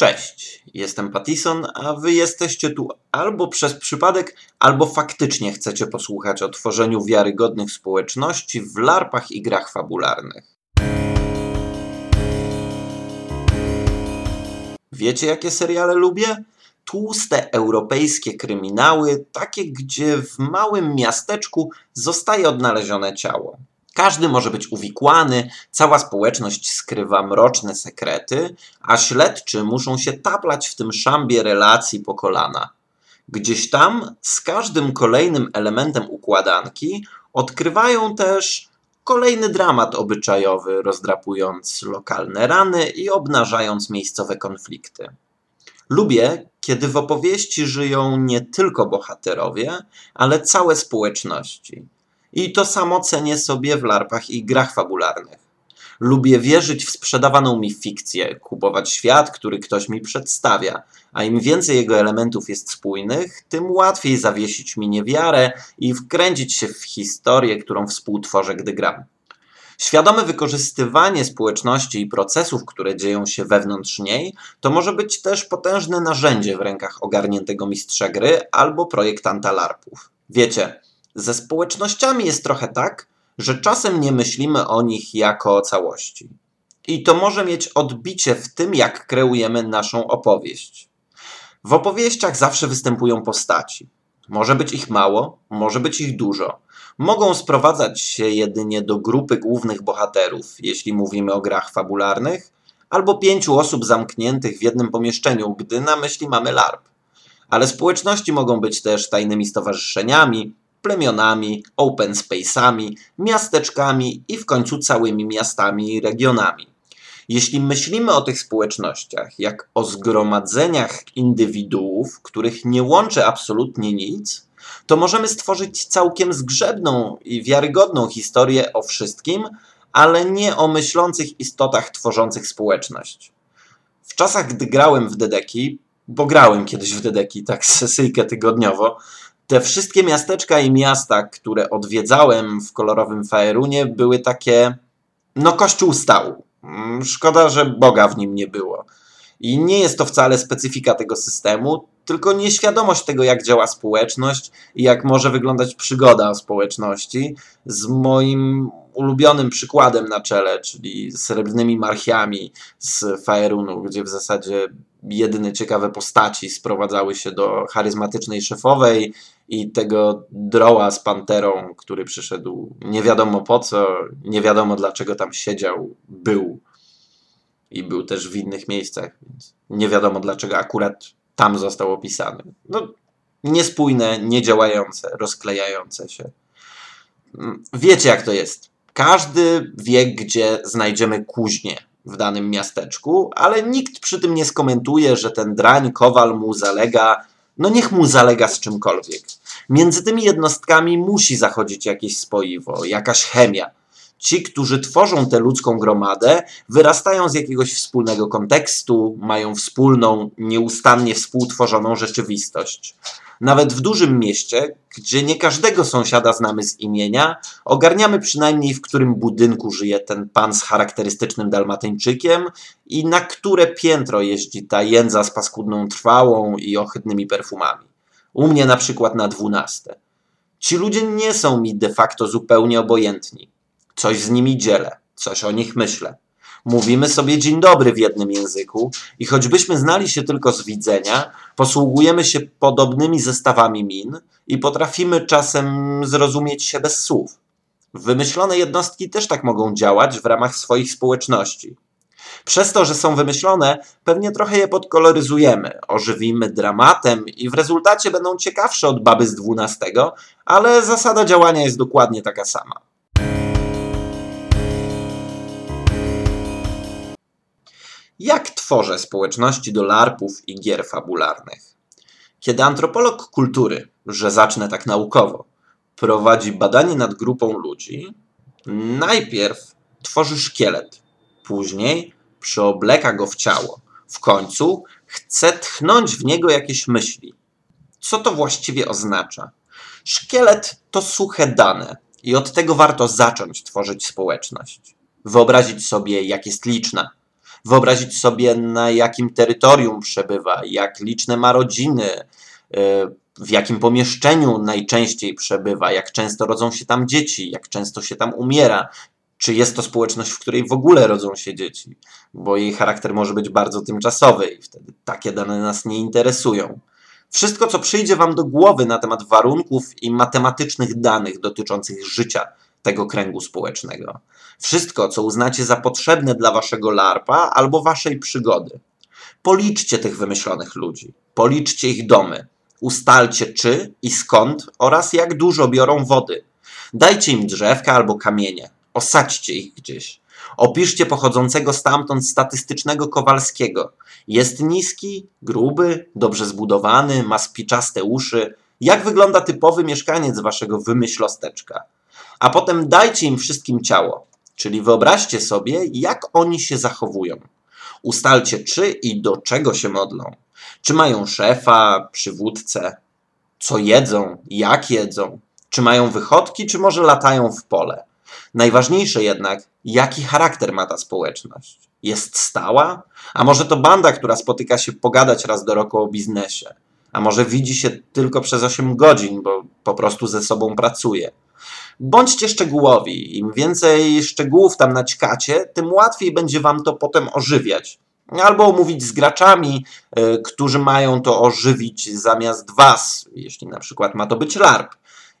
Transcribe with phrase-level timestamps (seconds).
[0.00, 6.48] Cześć, jestem Pattison, a wy jesteście tu albo przez przypadek, albo faktycznie chcecie posłuchać o
[6.48, 10.44] tworzeniu wiarygodnych społeczności w larpach i grach fabularnych.
[14.92, 16.44] Wiecie, jakie seriale lubię?
[16.84, 23.56] Tłuste europejskie kryminały, takie, gdzie w małym miasteczku zostaje odnalezione ciało.
[23.94, 30.76] Każdy może być uwikłany, cała społeczność skrywa mroczne sekrety, a śledczy muszą się taplać w
[30.76, 32.68] tym szambie relacji po kolana.
[33.28, 38.68] Gdzieś tam, z każdym kolejnym elementem układanki, odkrywają też
[39.04, 45.08] kolejny dramat obyczajowy, rozdrapując lokalne rany i obnażając miejscowe konflikty.
[45.88, 49.78] Lubię, kiedy w opowieści żyją nie tylko bohaterowie,
[50.14, 51.88] ale całe społeczności
[52.32, 55.38] i to samo cenię sobie w larpach i grach fabularnych.
[56.00, 61.76] Lubię wierzyć w sprzedawaną mi fikcję, kupować świat, który ktoś mi przedstawia, a im więcej
[61.76, 67.86] jego elementów jest spójnych, tym łatwiej zawiesić mi niewiarę i wkręcić się w historię, którą
[67.86, 69.04] współtworzę, gdy gram.
[69.78, 76.00] Świadome wykorzystywanie społeczności i procesów, które dzieją się wewnątrz niej, to może być też potężne
[76.00, 80.10] narzędzie w rękach ogarniętego mistrza gry albo projektanta larpów.
[80.30, 80.80] Wiecie,
[81.14, 83.06] ze społecznościami jest trochę tak,
[83.38, 86.28] że czasem nie myślimy o nich jako o całości.
[86.86, 90.88] I to może mieć odbicie w tym, jak kreujemy naszą opowieść.
[91.64, 93.88] W opowieściach zawsze występują postaci.
[94.28, 96.58] Może być ich mało, może być ich dużo.
[96.98, 102.52] Mogą sprowadzać się jedynie do grupy głównych bohaterów, jeśli mówimy o grach fabularnych,
[102.90, 106.88] albo pięciu osób zamkniętych w jednym pomieszczeniu, gdy na myśli mamy LARP.
[107.48, 115.24] Ale społeczności mogą być też tajnymi stowarzyszeniami, plemionami, open space'ami, miasteczkami i w końcu całymi
[115.24, 116.66] miastami i regionami.
[117.28, 124.46] Jeśli myślimy o tych społecznościach jak o zgromadzeniach indywiduów, których nie łączy absolutnie nic,
[124.86, 129.44] to możemy stworzyć całkiem zgrzebną i wiarygodną historię o wszystkim,
[129.92, 133.32] ale nie o myślących istotach tworzących społeczność.
[134.02, 138.98] W czasach, gdy grałem w Dedeki, bo grałem kiedyś w Dedeki, tak sesyjkę tygodniowo,
[139.50, 144.76] te wszystkie miasteczka i miasta, które odwiedzałem w kolorowym Faerunie, były takie.
[145.36, 146.42] No, kościół stał.
[146.64, 148.84] Mm, szkoda, że Boga w nim nie było.
[149.40, 154.82] I nie jest to wcale specyfika tego systemu, tylko nieświadomość tego, jak działa społeczność i
[154.82, 163.24] jak może wyglądać przygoda społeczności, z moim ulubionym przykładem na czele, czyli srebrnymi marchiami z
[163.24, 164.68] Faerunu, gdzie w zasadzie
[165.02, 169.14] jedyne ciekawe postaci sprowadzały się do charyzmatycznej szefowej
[169.48, 173.86] i tego droła z panterą, który przyszedł nie wiadomo po co,
[174.24, 176.58] nie wiadomo dlaczego tam siedział, był.
[177.70, 181.04] I był też w innych miejscach, więc nie wiadomo dlaczego akurat
[181.36, 182.42] tam został opisany.
[182.68, 182.88] No,
[183.44, 186.30] niespójne, niedziałające, rozklejające się.
[187.72, 188.70] Wiecie jak to jest.
[188.92, 195.30] Każdy wie, gdzie znajdziemy kuźnię w danym miasteczku, ale nikt przy tym nie skomentuje, że
[195.30, 197.24] ten drań, kowal mu zalega,
[197.58, 199.22] no niech mu zalega z czymkolwiek.
[199.68, 203.70] Między tymi jednostkami musi zachodzić jakieś spoiwo, jakaś chemia.
[204.18, 211.96] Ci, którzy tworzą tę ludzką gromadę, wyrastają z jakiegoś wspólnego kontekstu, mają wspólną, nieustannie współtworzoną
[211.96, 212.96] rzeczywistość.
[213.40, 219.14] Nawet w dużym mieście, gdzie nie każdego sąsiada znamy z imienia, ogarniamy przynajmniej w którym
[219.14, 222.44] budynku żyje ten pan z charakterystycznym dalmatyńczykiem
[222.86, 227.86] i na które piętro jeździ ta jędza z paskudną trwałą i ohydnymi perfumami.
[228.32, 229.94] U mnie na przykład na dwunaste.
[230.58, 233.48] Ci ludzie nie są mi de facto zupełnie obojętni.
[233.96, 236.14] Coś z nimi dzielę, coś o nich myślę.
[236.64, 242.24] Mówimy sobie dzień dobry w jednym języku i choćbyśmy znali się tylko z widzenia, posługujemy
[242.24, 247.38] się podobnymi zestawami min i potrafimy czasem zrozumieć się bez słów.
[247.94, 251.76] Wymyślone jednostki też tak mogą działać w ramach swoich społeczności.
[252.44, 258.36] Przez to, że są wymyślone, pewnie trochę je podkoloryzujemy, ożywimy dramatem i w rezultacie będą
[258.36, 260.14] ciekawsze od baby z dwunastego,
[260.44, 262.89] ale zasada działania jest dokładnie taka sama.
[268.22, 271.62] Jak tworzę społeczności do larpów i gier fabularnych?
[272.40, 275.44] Kiedy antropolog kultury, że zacznę tak naukowo,
[275.96, 278.14] prowadzi badanie nad grupą ludzi,
[278.98, 281.02] najpierw tworzy szkielet,
[281.44, 283.80] później przyobleka go w ciało.
[284.08, 287.34] W końcu chce tchnąć w niego jakieś myśli.
[288.00, 289.50] Co to właściwie oznacza?
[290.04, 294.96] Szkielet to suche dane i od tego warto zacząć tworzyć społeczność.
[295.24, 297.10] Wyobrazić sobie, jak jest liczna,
[297.64, 302.26] wyobrazić sobie na jakim terytorium przebywa, jak liczne ma rodziny, e,
[303.38, 308.34] w jakim pomieszczeniu najczęściej przebywa, jak często rodzą się tam dzieci, jak często się tam
[308.34, 308.88] umiera,
[309.38, 311.96] czy jest to społeczność, w której w ogóle rodzą się dzieci,
[312.34, 316.80] bo jej charakter może być bardzo tymczasowy i wtedy takie dane nas nie interesują.
[317.30, 322.46] Wszystko, co przyjdzie Wam do głowy na temat warunków i matematycznych danych dotyczących życia
[322.82, 324.20] tego kręgu społecznego.
[324.60, 328.80] Wszystko, co uznacie za potrzebne dla Waszego LARPa albo Waszej przygody.
[329.42, 332.46] Policzcie tych wymyślonych ludzi, policzcie ich domy,
[332.80, 336.44] ustalcie czy i skąd oraz jak dużo biorą wody.
[336.94, 340.20] Dajcie im drzewka albo kamienie, osadźcie ich gdzieś.
[340.56, 343.92] Opiszcie pochodzącego stamtąd statystycznego Kowalskiego.
[344.28, 348.54] Jest niski, gruby, dobrze zbudowany, ma spiczaste uszy.
[348.80, 351.80] Jak wygląda typowy mieszkaniec waszego wymyślosteczka?
[352.40, 354.29] A potem dajcie im wszystkim ciało,
[354.60, 357.36] czyli wyobraźcie sobie, jak oni się zachowują.
[358.02, 360.24] Ustalcie, czy i do czego się modlą.
[360.82, 362.96] Czy mają szefa, przywódcę,
[363.58, 365.38] co jedzą, jak jedzą,
[365.70, 368.04] czy mają wychodki, czy może latają w pole.
[368.54, 371.78] Najważniejsze jednak, jaki charakter ma ta społeczność.
[372.02, 373.02] Jest stała?
[373.34, 376.74] A może to banda, która spotyka się pogadać raz do roku o biznesie?
[377.12, 381.30] A może widzi się tylko przez 8 godzin, bo po prostu ze sobą pracuje?
[382.02, 383.38] Bądźcie szczegółowi.
[383.38, 387.98] Im więcej szczegółów tam naćkacie, tym łatwiej będzie wam to potem ożywiać.
[388.42, 389.84] Albo omówić z graczami,
[390.18, 394.94] y, którzy mają to ożywić zamiast was, jeśli na przykład ma to być LARP.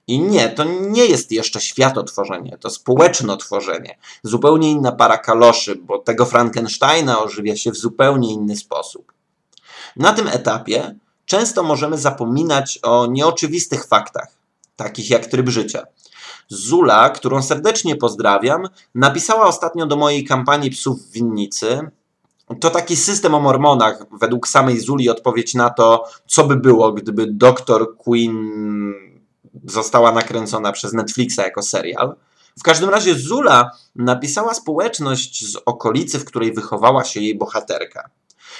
[0.06, 3.98] I nie, to nie jest jeszcze światotworzenie, to społecznotworzenie.
[4.22, 9.12] Zupełnie inna para kaloszy, bo tego Frankensteina ożywia się w zupełnie inny sposób.
[9.96, 14.28] Na tym etapie często możemy zapominać o nieoczywistych faktach,
[14.76, 15.86] takich jak tryb życia.
[16.50, 21.90] Zula, którą serdecznie pozdrawiam, napisała ostatnio do mojej kampanii Psów w Winnicy.
[22.60, 27.26] To taki system o mormonach, według samej Zuli odpowiedź na to, co by było, gdyby
[27.26, 28.52] doktor Queen
[29.64, 32.16] została nakręcona przez Netflixa jako serial.
[32.58, 38.10] W każdym razie Zula napisała społeczność z okolicy, w której wychowała się jej bohaterka.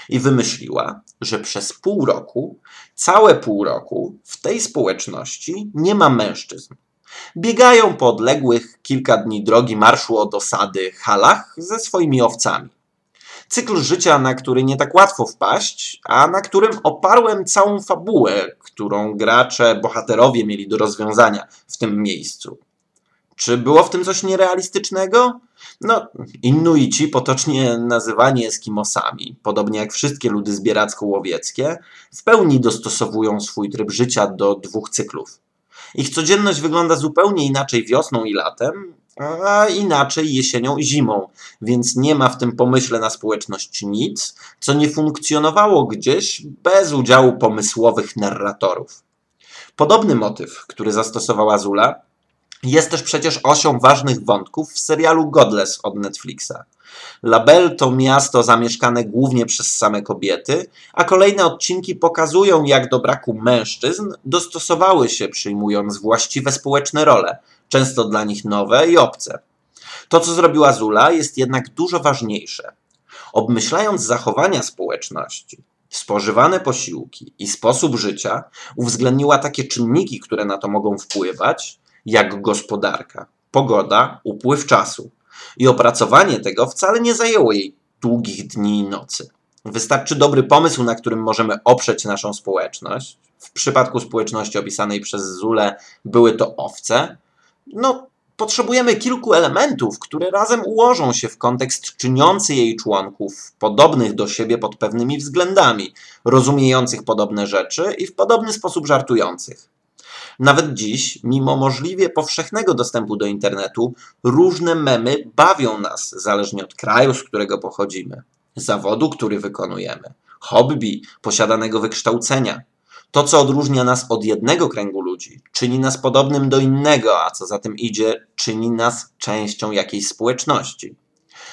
[0.09, 2.59] I wymyśliła, że przez pół roku,
[2.95, 6.75] całe pół roku, w tej społeczności nie ma mężczyzn.
[7.37, 12.69] Biegają po odległych kilka dni drogi marszu od osady halach ze swoimi owcami.
[13.49, 19.17] Cykl życia, na który nie tak łatwo wpaść, a na którym oparłem całą fabułę, którą
[19.17, 22.59] gracze, bohaterowie mieli do rozwiązania w tym miejscu.
[23.37, 25.41] Czy było w tym coś nierealistycznego?
[25.81, 26.07] No,
[26.43, 31.77] Inuici, potocznie nazywani Eskimosami, podobnie jak wszystkie ludy zbieracko-łowieckie,
[32.15, 35.39] w pełni dostosowują swój tryb życia do dwóch cyklów.
[35.95, 38.95] Ich codzienność wygląda zupełnie inaczej wiosną i latem,
[39.47, 41.29] a inaczej jesienią i zimą,
[41.63, 47.39] więc nie ma w tym pomyśle na społeczność nic, co nie funkcjonowało gdzieś bez udziału
[47.39, 49.03] pomysłowych narratorów.
[49.77, 51.95] Podobny motyw, który zastosowała Zula,
[52.63, 56.55] jest też przecież osią ważnych wątków w serialu Godless od Netflixa.
[57.23, 63.35] Label to miasto zamieszkane głównie przez same kobiety, a kolejne odcinki pokazują, jak do braku
[63.35, 67.39] mężczyzn dostosowały się, przyjmując właściwe społeczne role,
[67.69, 69.39] często dla nich nowe i obce.
[70.09, 72.73] To, co zrobiła Zula, jest jednak dużo ważniejsze.
[73.33, 75.59] Obmyślając zachowania społeczności,
[75.89, 78.45] spożywane posiłki i sposób życia,
[78.77, 85.11] uwzględniła takie czynniki, które na to mogą wpływać, jak gospodarka, pogoda, upływ czasu.
[85.57, 89.31] I opracowanie tego wcale nie zajęło jej długich dni i nocy.
[89.65, 93.19] Wystarczy dobry pomysł, na którym możemy oprzeć naszą społeczność.
[93.39, 97.17] W przypadku społeczności opisanej przez Zule były to owce,
[97.67, 98.07] no,
[98.37, 104.59] potrzebujemy kilku elementów, które razem ułożą się w kontekst czyniący jej członków podobnych do siebie
[104.59, 105.95] pod pewnymi względami,
[106.25, 109.69] rozumiejących podobne rzeczy i w podobny sposób żartujących.
[110.41, 113.95] Nawet dziś, mimo możliwie powszechnego dostępu do internetu,
[114.25, 118.23] różne memy bawią nas, zależnie od kraju, z którego pochodzimy,
[118.57, 122.61] zawodu, który wykonujemy, hobby, posiadanego wykształcenia,
[123.11, 127.47] to, co odróżnia nas od jednego kręgu ludzi, czyni nas podobnym do innego, a co
[127.47, 130.97] za tym idzie, czyni nas częścią jakiejś społeczności.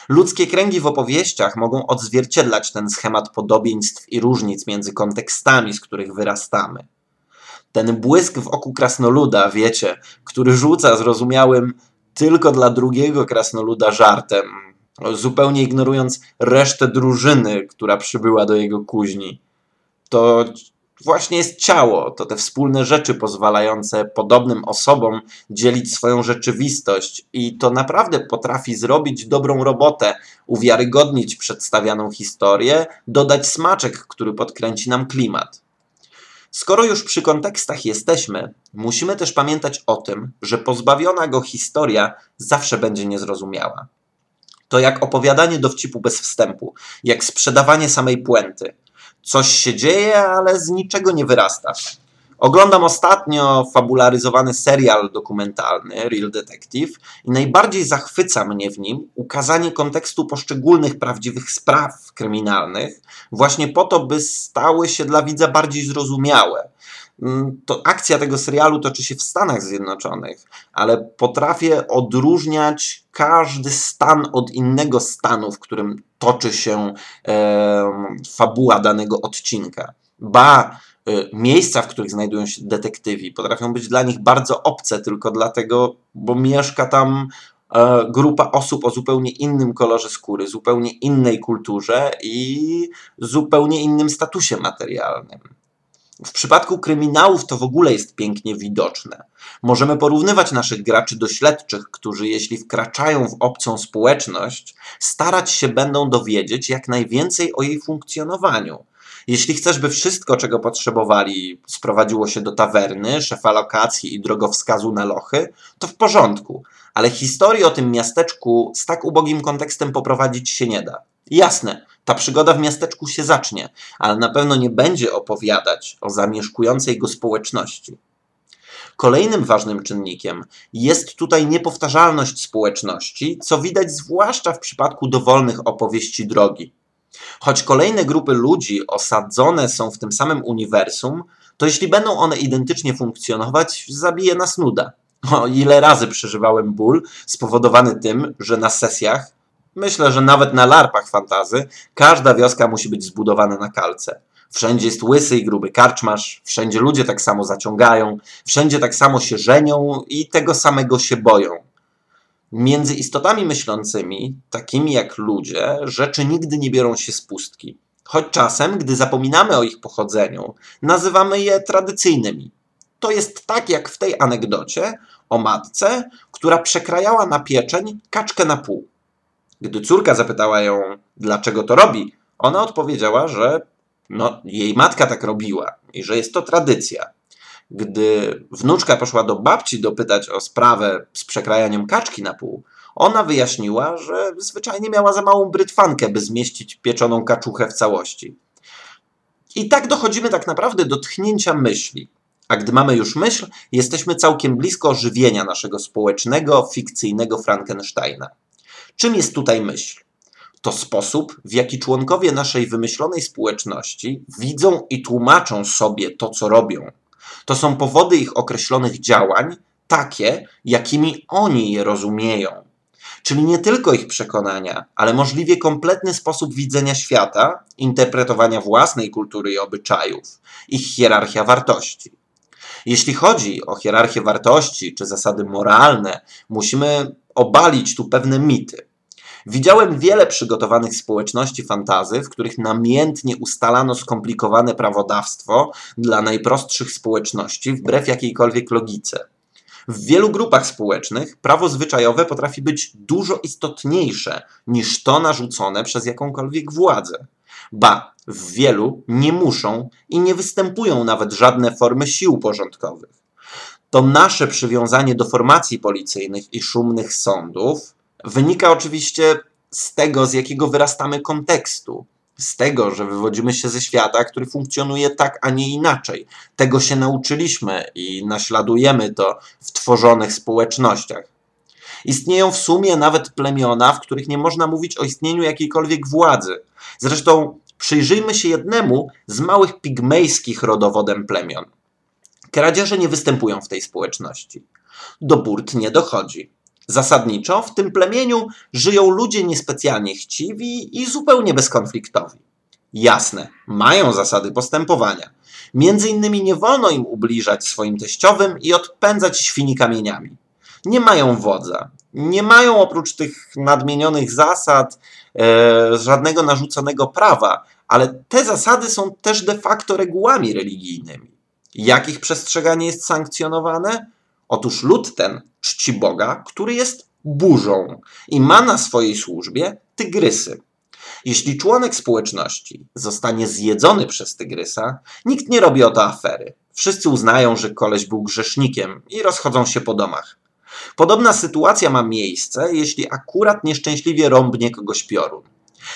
[0.10, 6.14] Ludzkie kręgi w opowieściach mogą odzwierciedlać ten schemat podobieństw i różnic między kontekstami, z których
[6.14, 6.88] wyrastamy.
[7.72, 11.74] Ten błysk w oku krasnoluda, wiecie, który rzuca zrozumiałym
[12.14, 14.46] tylko dla drugiego krasnoluda żartem,
[15.14, 19.42] zupełnie ignorując resztę drużyny, która przybyła do jego kuźni.
[20.10, 20.46] To
[21.04, 22.12] właśnie jest ciało.
[22.12, 29.26] To te wspólne rzeczy pozwalające podobnym osobom dzielić swoją rzeczywistość i to naprawdę potrafi zrobić
[29.26, 30.16] dobrą robotę,
[30.48, 35.67] uwiarygodnić przedstawianą historię, dodać smaczek, który podkręci nam klimat.
[36.52, 42.78] Skoro już przy kontekstach jesteśmy, musimy też pamiętać o tym, że pozbawiona go historia zawsze
[42.78, 43.88] będzie niezrozumiała.
[44.68, 46.74] To jak opowiadanie dowcipu bez wstępu,
[47.04, 48.76] jak sprzedawanie samej puenty.
[49.22, 51.74] Coś się dzieje, ale z niczego nie wyrasta.
[52.38, 56.92] Oglądam ostatnio fabularyzowany serial dokumentalny Real Detective
[57.26, 63.02] i najbardziej zachwyca mnie w nim ukazanie kontekstu poszczególnych prawdziwych spraw kryminalnych,
[63.32, 66.70] właśnie po to, by stały się dla widza bardziej zrozumiałe.
[67.22, 74.28] Mm, to akcja tego serialu toczy się w Stanach Zjednoczonych, ale potrafię odróżniać każdy stan
[74.34, 76.94] od innego stanu, w którym toczy się
[77.28, 79.94] e, fabuła danego odcinka.
[80.20, 80.80] Ba,
[81.34, 86.36] miejsca, w których znajdują się detektywi, potrafią być dla nich bardzo obce tylko dlatego, bo
[86.36, 87.28] mieszka tam
[87.76, 94.58] e, grupa osób o zupełnie innym kolorze skóry, zupełnie innej kulturze i zupełnie innym statusie
[94.58, 95.57] materialnym.
[96.26, 99.24] W przypadku kryminałów to w ogóle jest pięknie widoczne.
[99.64, 106.10] Możemy porównywać naszych graczy do śledczych, którzy jeśli wkraczają w obcą społeczność, starać się będą
[106.10, 108.86] dowiedzieć jak najwięcej o jej funkcjonowaniu.
[109.28, 115.06] Jeśli chcesz, by wszystko, czego potrzebowali, sprowadziło się do tawerny, szefa lokacji i drogowskazu na
[115.06, 120.68] lochy, to w porządku, ale historii o tym miasteczku z tak ubogim kontekstem poprowadzić się
[120.68, 120.98] nie da.
[121.32, 126.98] Jasne, ta przygoda w miasteczku się zacznie, ale na pewno nie będzie opowiadać o zamieszkującej
[126.98, 127.98] go społeczności.
[128.96, 136.74] Kolejnym ważnym czynnikiem jest tutaj niepowtarzalność społeczności, co widać zwłaszcza w przypadku dowolnych opowieści drogi.
[137.40, 141.24] Choć kolejne grupy ludzi osadzone są w tym samym uniwersum,
[141.58, 144.92] to jeśli będą one identycznie funkcjonować, zabije nas nuda.
[145.32, 149.37] O ile razy przeżywałem ból spowodowany tym, że na sesjach
[149.78, 154.22] Myślę, że nawet na larpach fantazy każda wioska musi być zbudowana na kalce.
[154.50, 159.38] Wszędzie jest łysy i gruby karczmasz, wszędzie ludzie tak samo zaciągają, wszędzie tak samo się
[159.38, 161.52] żenią i tego samego się boją.
[162.52, 167.78] Między istotami myślącymi, takimi jak ludzie, rzeczy nigdy nie biorą się z pustki.
[168.04, 172.52] Choć czasem, gdy zapominamy o ich pochodzeniu, nazywamy je tradycyjnymi.
[173.00, 174.94] To jest tak jak w tej anegdocie
[175.30, 178.88] o matce, która przekrajała na pieczeń kaczkę na pół.
[179.62, 180.82] Gdy córka zapytała ją,
[181.18, 183.62] dlaczego to robi, ona odpowiedziała, że
[184.10, 187.06] no, jej matka tak robiła i że jest to tradycja.
[187.72, 192.64] Gdy wnuczka poszła do babci dopytać o sprawę z przekrajaniem kaczki na pół,
[192.96, 198.38] ona wyjaśniła, że zwyczajnie miała za małą brytwankę, by zmieścić pieczoną kaczuchę w całości.
[199.56, 202.10] I tak dochodzimy tak naprawdę do tchnięcia myśli.
[202.48, 208.28] A gdy mamy już myśl, jesteśmy całkiem blisko ożywienia naszego społecznego, fikcyjnego Frankensteina.
[208.98, 210.00] Czym jest tutaj myśl?
[210.62, 216.92] To sposób, w jaki członkowie naszej wymyślonej społeczności widzą i tłumaczą sobie to, co robią.
[217.46, 219.56] To są powody ich określonych działań,
[219.88, 222.50] takie, jakimi oni je rozumieją.
[223.24, 229.60] Czyli nie tylko ich przekonania, ale możliwie kompletny sposób widzenia świata, interpretowania własnej kultury i
[229.60, 232.12] obyczajów, ich hierarchia wartości.
[232.86, 238.87] Jeśli chodzi o hierarchię wartości czy zasady moralne, musimy obalić tu pewne mity.
[239.50, 248.08] Widziałem wiele przygotowanych społeczności fantazy, w których namiętnie ustalano skomplikowane prawodawstwo dla najprostszych społeczności, wbrew
[248.08, 249.20] jakiejkolwiek logice.
[249.88, 256.74] W wielu grupach społecznych prawo zwyczajowe potrafi być dużo istotniejsze niż to narzucone przez jakąkolwiek
[256.74, 257.26] władzę.
[257.72, 263.24] Ba, w wielu nie muszą i nie występują nawet żadne formy sił porządkowych.
[263.90, 267.97] To nasze przywiązanie do formacji policyjnych i szumnych sądów
[268.28, 269.40] wynika oczywiście
[269.72, 272.06] z tego, z jakiego wyrastamy kontekstu.
[272.38, 276.28] Z tego, że wywodzimy się ze świata, który funkcjonuje tak, a nie inaczej.
[276.56, 281.24] Tego się nauczyliśmy i naśladujemy to w tworzonych społecznościach.
[282.06, 286.60] Istnieją w sumie nawet plemiona, w których nie można mówić o istnieniu jakiejkolwiek władzy.
[287.00, 291.66] Zresztą przyjrzyjmy się jednemu z małych pigmejskich rodowodem plemion.
[292.52, 294.64] Kradzieże nie występują w tej społeczności.
[295.22, 296.57] Do burt nie dochodzi.
[296.88, 302.38] Zasadniczo w tym plemieniu żyją ludzie niespecjalnie chciwi i zupełnie bezkonfliktowi.
[302.94, 305.30] Jasne, mają zasady postępowania.
[305.74, 310.38] Między innymi nie wolno im ubliżać swoim teściowym i odpędzać świni kamieniami.
[310.86, 311.90] Nie mają wodza.
[312.14, 315.00] Nie mają oprócz tych nadmienionych zasad
[315.40, 321.32] e, żadnego narzuconego prawa, ale te zasady są też de facto regułami religijnymi.
[321.76, 324.12] Jak ich przestrzeganie jest sankcjonowane?
[324.48, 330.62] Otóż lud ten czci Boga, który jest burzą i ma na swojej służbie tygrysy.
[331.26, 336.54] Jeśli członek społeczności zostanie zjedzony przez tygrysa, nikt nie robi o to afery.
[336.74, 340.38] Wszyscy uznają, że koleś był grzesznikiem i rozchodzą się po domach.
[340.96, 345.44] Podobna sytuacja ma miejsce, jeśli akurat nieszczęśliwie rąbnie kogoś piorun.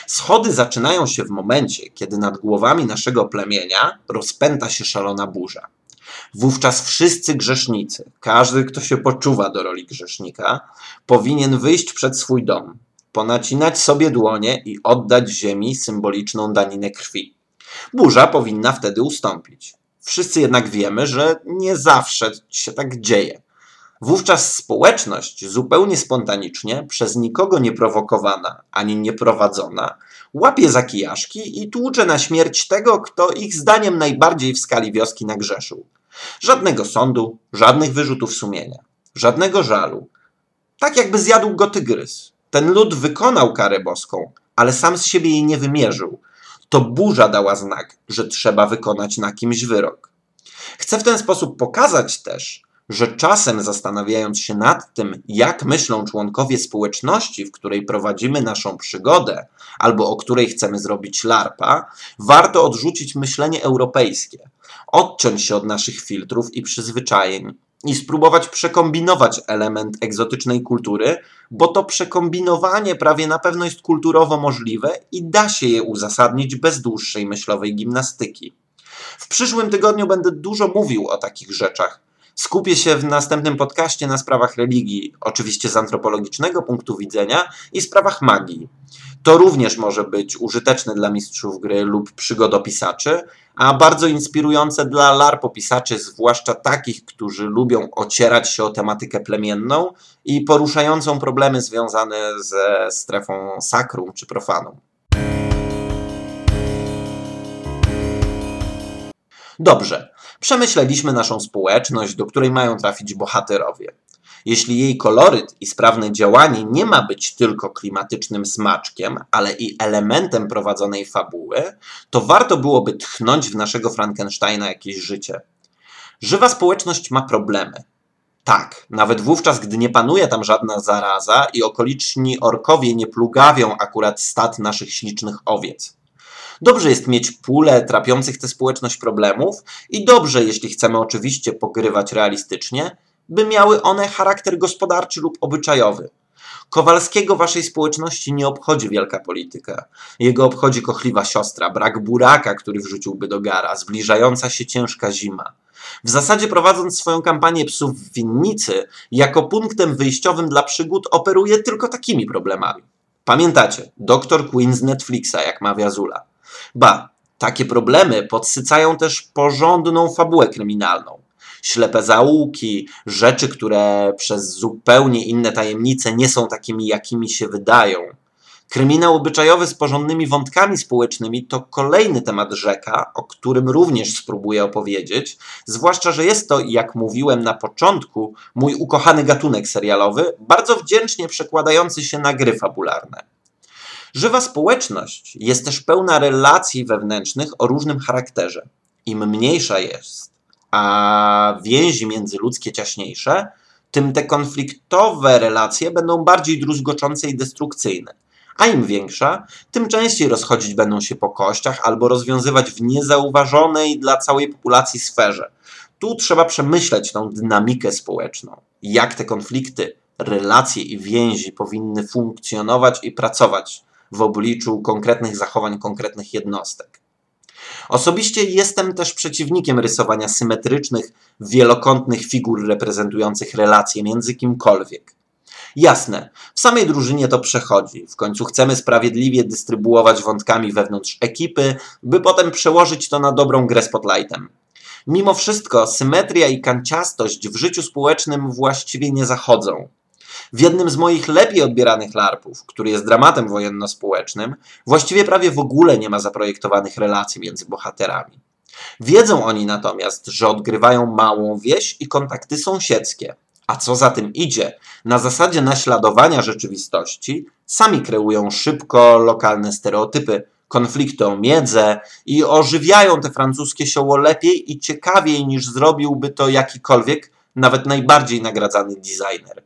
[0.08, 5.68] Schody zaczynają się w momencie, kiedy nad głowami naszego plemienia rozpęta się szalona burza.
[6.34, 10.60] Wówczas wszyscy grzesznicy, każdy, kto się poczuwa do roli grzesznika,
[11.06, 12.78] powinien wyjść przed swój dom,
[13.12, 17.36] ponacinać sobie dłonie i oddać ziemi symboliczną daninę krwi.
[17.94, 19.74] Burza powinna wtedy ustąpić.
[20.02, 23.42] Wszyscy jednak wiemy, że nie zawsze się tak dzieje.
[24.02, 29.98] Wówczas społeczność zupełnie spontanicznie, przez nikogo nie prowokowana ani nie prowadzona,
[30.34, 35.26] łapie za kijaszki i tłucze na śmierć tego, kto ich zdaniem najbardziej w skali wioski
[35.26, 35.86] nagrzeszył.
[36.40, 38.78] Żadnego sądu, żadnych wyrzutów sumienia,
[39.16, 40.08] żadnego żalu.
[40.80, 42.32] Tak jakby zjadł go tygrys.
[42.50, 46.20] Ten lud wykonał karę boską, ale sam z siebie jej nie wymierzył.
[46.70, 50.12] To burza dała znak, że trzeba wykonać na kimś wyrok.
[50.78, 56.58] Chcę w ten sposób pokazać też, że czasem zastanawiając się nad tym, jak myślą członkowie
[56.58, 59.46] społeczności, w której prowadzimy naszą przygodę,
[59.80, 61.86] albo o której chcemy zrobić larpa,
[62.20, 64.50] warto odrzucić myślenie europejskie,
[64.92, 67.54] odciąć się od naszych filtrów i przyzwyczajeń
[67.86, 71.18] i spróbować przekombinować element egzotycznej kultury,
[71.52, 76.82] bo to przekombinowanie prawie na pewno jest kulturowo możliwe i da się je uzasadnić bez
[76.82, 78.54] dłuższej myślowej gimnastyki.
[79.18, 82.02] W przyszłym tygodniu będę dużo mówił o takich rzeczach.
[82.36, 88.22] Skupię się w następnym podcaście na sprawach religii, oczywiście z antropologicznego punktu widzenia, i sprawach
[88.22, 88.68] magii.
[89.24, 93.22] To również może być użyteczne dla mistrzów gry lub przygodopisaczy,
[93.56, 99.94] a bardzo inspirujące dla larpopisaczy, zwłaszcza takich, którzy lubią ocierać się o tematykę plemienną
[100.26, 104.76] i poruszającą problemy związane ze strefą sakrum czy profanum.
[109.60, 113.94] Dobrze, przemyśleliśmy naszą społeczność, do której mają trafić bohaterowie.
[114.46, 120.48] Jeśli jej koloryt i sprawne działanie nie ma być tylko klimatycznym smaczkiem, ale i elementem
[120.48, 121.78] prowadzonej fabuły,
[122.10, 125.42] to warto byłoby tchnąć w naszego Frankensteina jakieś życie.
[126.22, 127.84] Żywa społeczność ma problemy.
[128.44, 134.22] Tak, nawet wówczas, gdy nie panuje tam żadna zaraza i okoliczni orkowie nie plugawią akurat
[134.22, 135.98] stat naszych ślicznych owiec.
[136.62, 139.56] Dobrze jest mieć pulę trapiących tę społeczność problemów
[139.90, 142.98] i dobrze, jeśli chcemy oczywiście pogrywać realistycznie,
[143.30, 146.10] by miały one charakter gospodarczy lub obyczajowy.
[146.70, 149.86] Kowalskiego waszej społeczności nie obchodzi wielka polityka.
[150.20, 155.54] Jego obchodzi kochliwa siostra, brak buraka, który wrzuciłby do gara, zbliżająca się ciężka zima.
[156.04, 161.88] W zasadzie prowadząc swoją kampanię psów w winnicy, jako punktem wyjściowym dla przygód operuje tylko
[161.88, 162.84] takimi problemami.
[163.26, 164.50] Pamiętacie, Dr.
[164.50, 166.24] Queen z Netflixa, jak mawia Zula.
[166.76, 171.21] Ba, takie problemy podsycają też porządną fabułę kryminalną
[171.62, 178.00] ślepe zaułki, rzeczy, które przez zupełnie inne tajemnice nie są takimi, jakimi się wydają.
[178.70, 185.38] Kryminał obyczajowy z porządnymi wątkami społecznymi to kolejny temat rzeka, o którym również spróbuję opowiedzieć,
[185.66, 192.04] zwłaszcza, że jest to, jak mówiłem na początku, mój ukochany gatunek serialowy, bardzo wdzięcznie przekładający
[192.04, 193.24] się na gry fabularne.
[194.14, 198.70] Żywa społeczność jest też pełna relacji wewnętrznych o różnym charakterze.
[199.06, 200.31] Im mniejsza jest,
[200.72, 203.48] a więzi międzyludzkie ciaśniejsze,
[203.92, 208.14] tym te konfliktowe relacje będą bardziej druzgoczące i destrukcyjne.
[208.58, 214.18] A im większa, tym częściej rozchodzić będą się po kościach albo rozwiązywać w niezauważonej dla
[214.18, 215.52] całej populacji sferze.
[216.00, 218.62] Tu trzeba przemyśleć tą dynamikę społeczną.
[218.82, 226.34] Jak te konflikty, relacje i więzi powinny funkcjonować i pracować w obliczu konkretnych zachowań konkretnych
[226.34, 227.02] jednostek.
[227.90, 235.16] Osobiście jestem też przeciwnikiem rysowania symetrycznych, wielokątnych figur reprezentujących relacje między kimkolwiek.
[235.76, 238.08] Jasne, w samej drużynie to przechodzi.
[238.08, 243.82] W końcu chcemy sprawiedliwie dystrybuować wątkami wewnątrz ekipy, by potem przełożyć to na dobrą grę
[243.82, 244.50] spotlightem.
[245.08, 249.88] Mimo wszystko symetria i kanciastość w życiu społecznym właściwie nie zachodzą.
[250.54, 254.56] W jednym z moich lepiej odbieranych larpów, który jest dramatem wojenno-społecznym,
[254.88, 258.40] właściwie prawie w ogóle nie ma zaprojektowanych relacji między bohaterami.
[259.00, 263.36] Wiedzą oni natomiast, że odgrywają małą wieś i kontakty sąsiedzkie,
[263.68, 271.26] a co za tym idzie, na zasadzie naśladowania rzeczywistości, sami kreują szybko lokalne stereotypy, konflikty
[271.26, 277.86] o miedzę i ożywiają te francuskie sioło lepiej i ciekawiej niż zrobiłby to jakikolwiek, nawet
[277.86, 279.64] najbardziej nagradzany designer.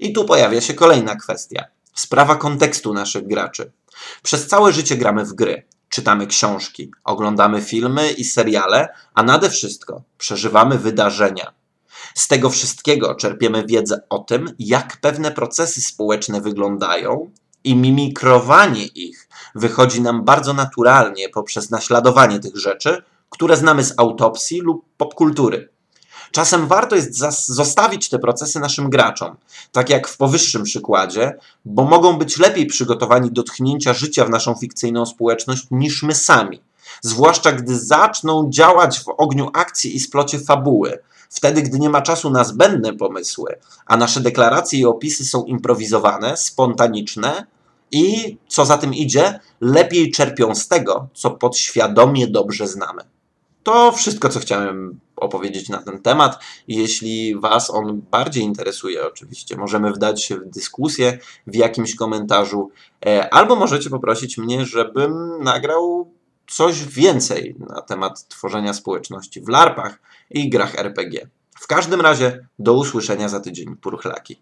[0.00, 1.64] I tu pojawia się kolejna kwestia.
[1.94, 3.72] Sprawa kontekstu naszych graczy.
[4.22, 10.02] Przez całe życie gramy w gry, czytamy książki, oglądamy filmy i seriale, a nade wszystko
[10.18, 11.52] przeżywamy wydarzenia.
[12.14, 17.30] Z tego wszystkiego czerpiemy wiedzę o tym, jak pewne procesy społeczne wyglądają,
[17.64, 24.60] i mimikrowanie ich wychodzi nam bardzo naturalnie poprzez naśladowanie tych rzeczy, które znamy z autopsji
[24.60, 25.68] lub popkultury.
[26.32, 29.36] Czasem warto jest zostawić te procesy naszym graczom,
[29.72, 34.54] tak jak w powyższym przykładzie, bo mogą być lepiej przygotowani do tchnięcia życia w naszą
[34.54, 36.62] fikcyjną społeczność niż my sami.
[37.02, 40.98] Zwłaszcza gdy zaczną działać w ogniu akcji i splocie fabuły.
[41.30, 46.36] Wtedy, gdy nie ma czasu na zbędne pomysły, a nasze deklaracje i opisy są improwizowane,
[46.36, 47.46] spontaniczne
[47.92, 53.02] i, co za tym idzie, lepiej czerpią z tego, co podświadomie dobrze znamy.
[53.62, 56.38] To wszystko, co chciałem opowiedzieć na ten temat.
[56.68, 62.70] Jeśli Was on bardziej interesuje, oczywiście, możemy wdać się w dyskusję w jakimś komentarzu,
[63.06, 66.10] e, albo możecie poprosić mnie, żebym nagrał
[66.48, 71.28] coś więcej na temat tworzenia społeczności w LARPach i grach RPG.
[71.60, 74.40] W każdym razie do usłyszenia za tydzień, purchlaki.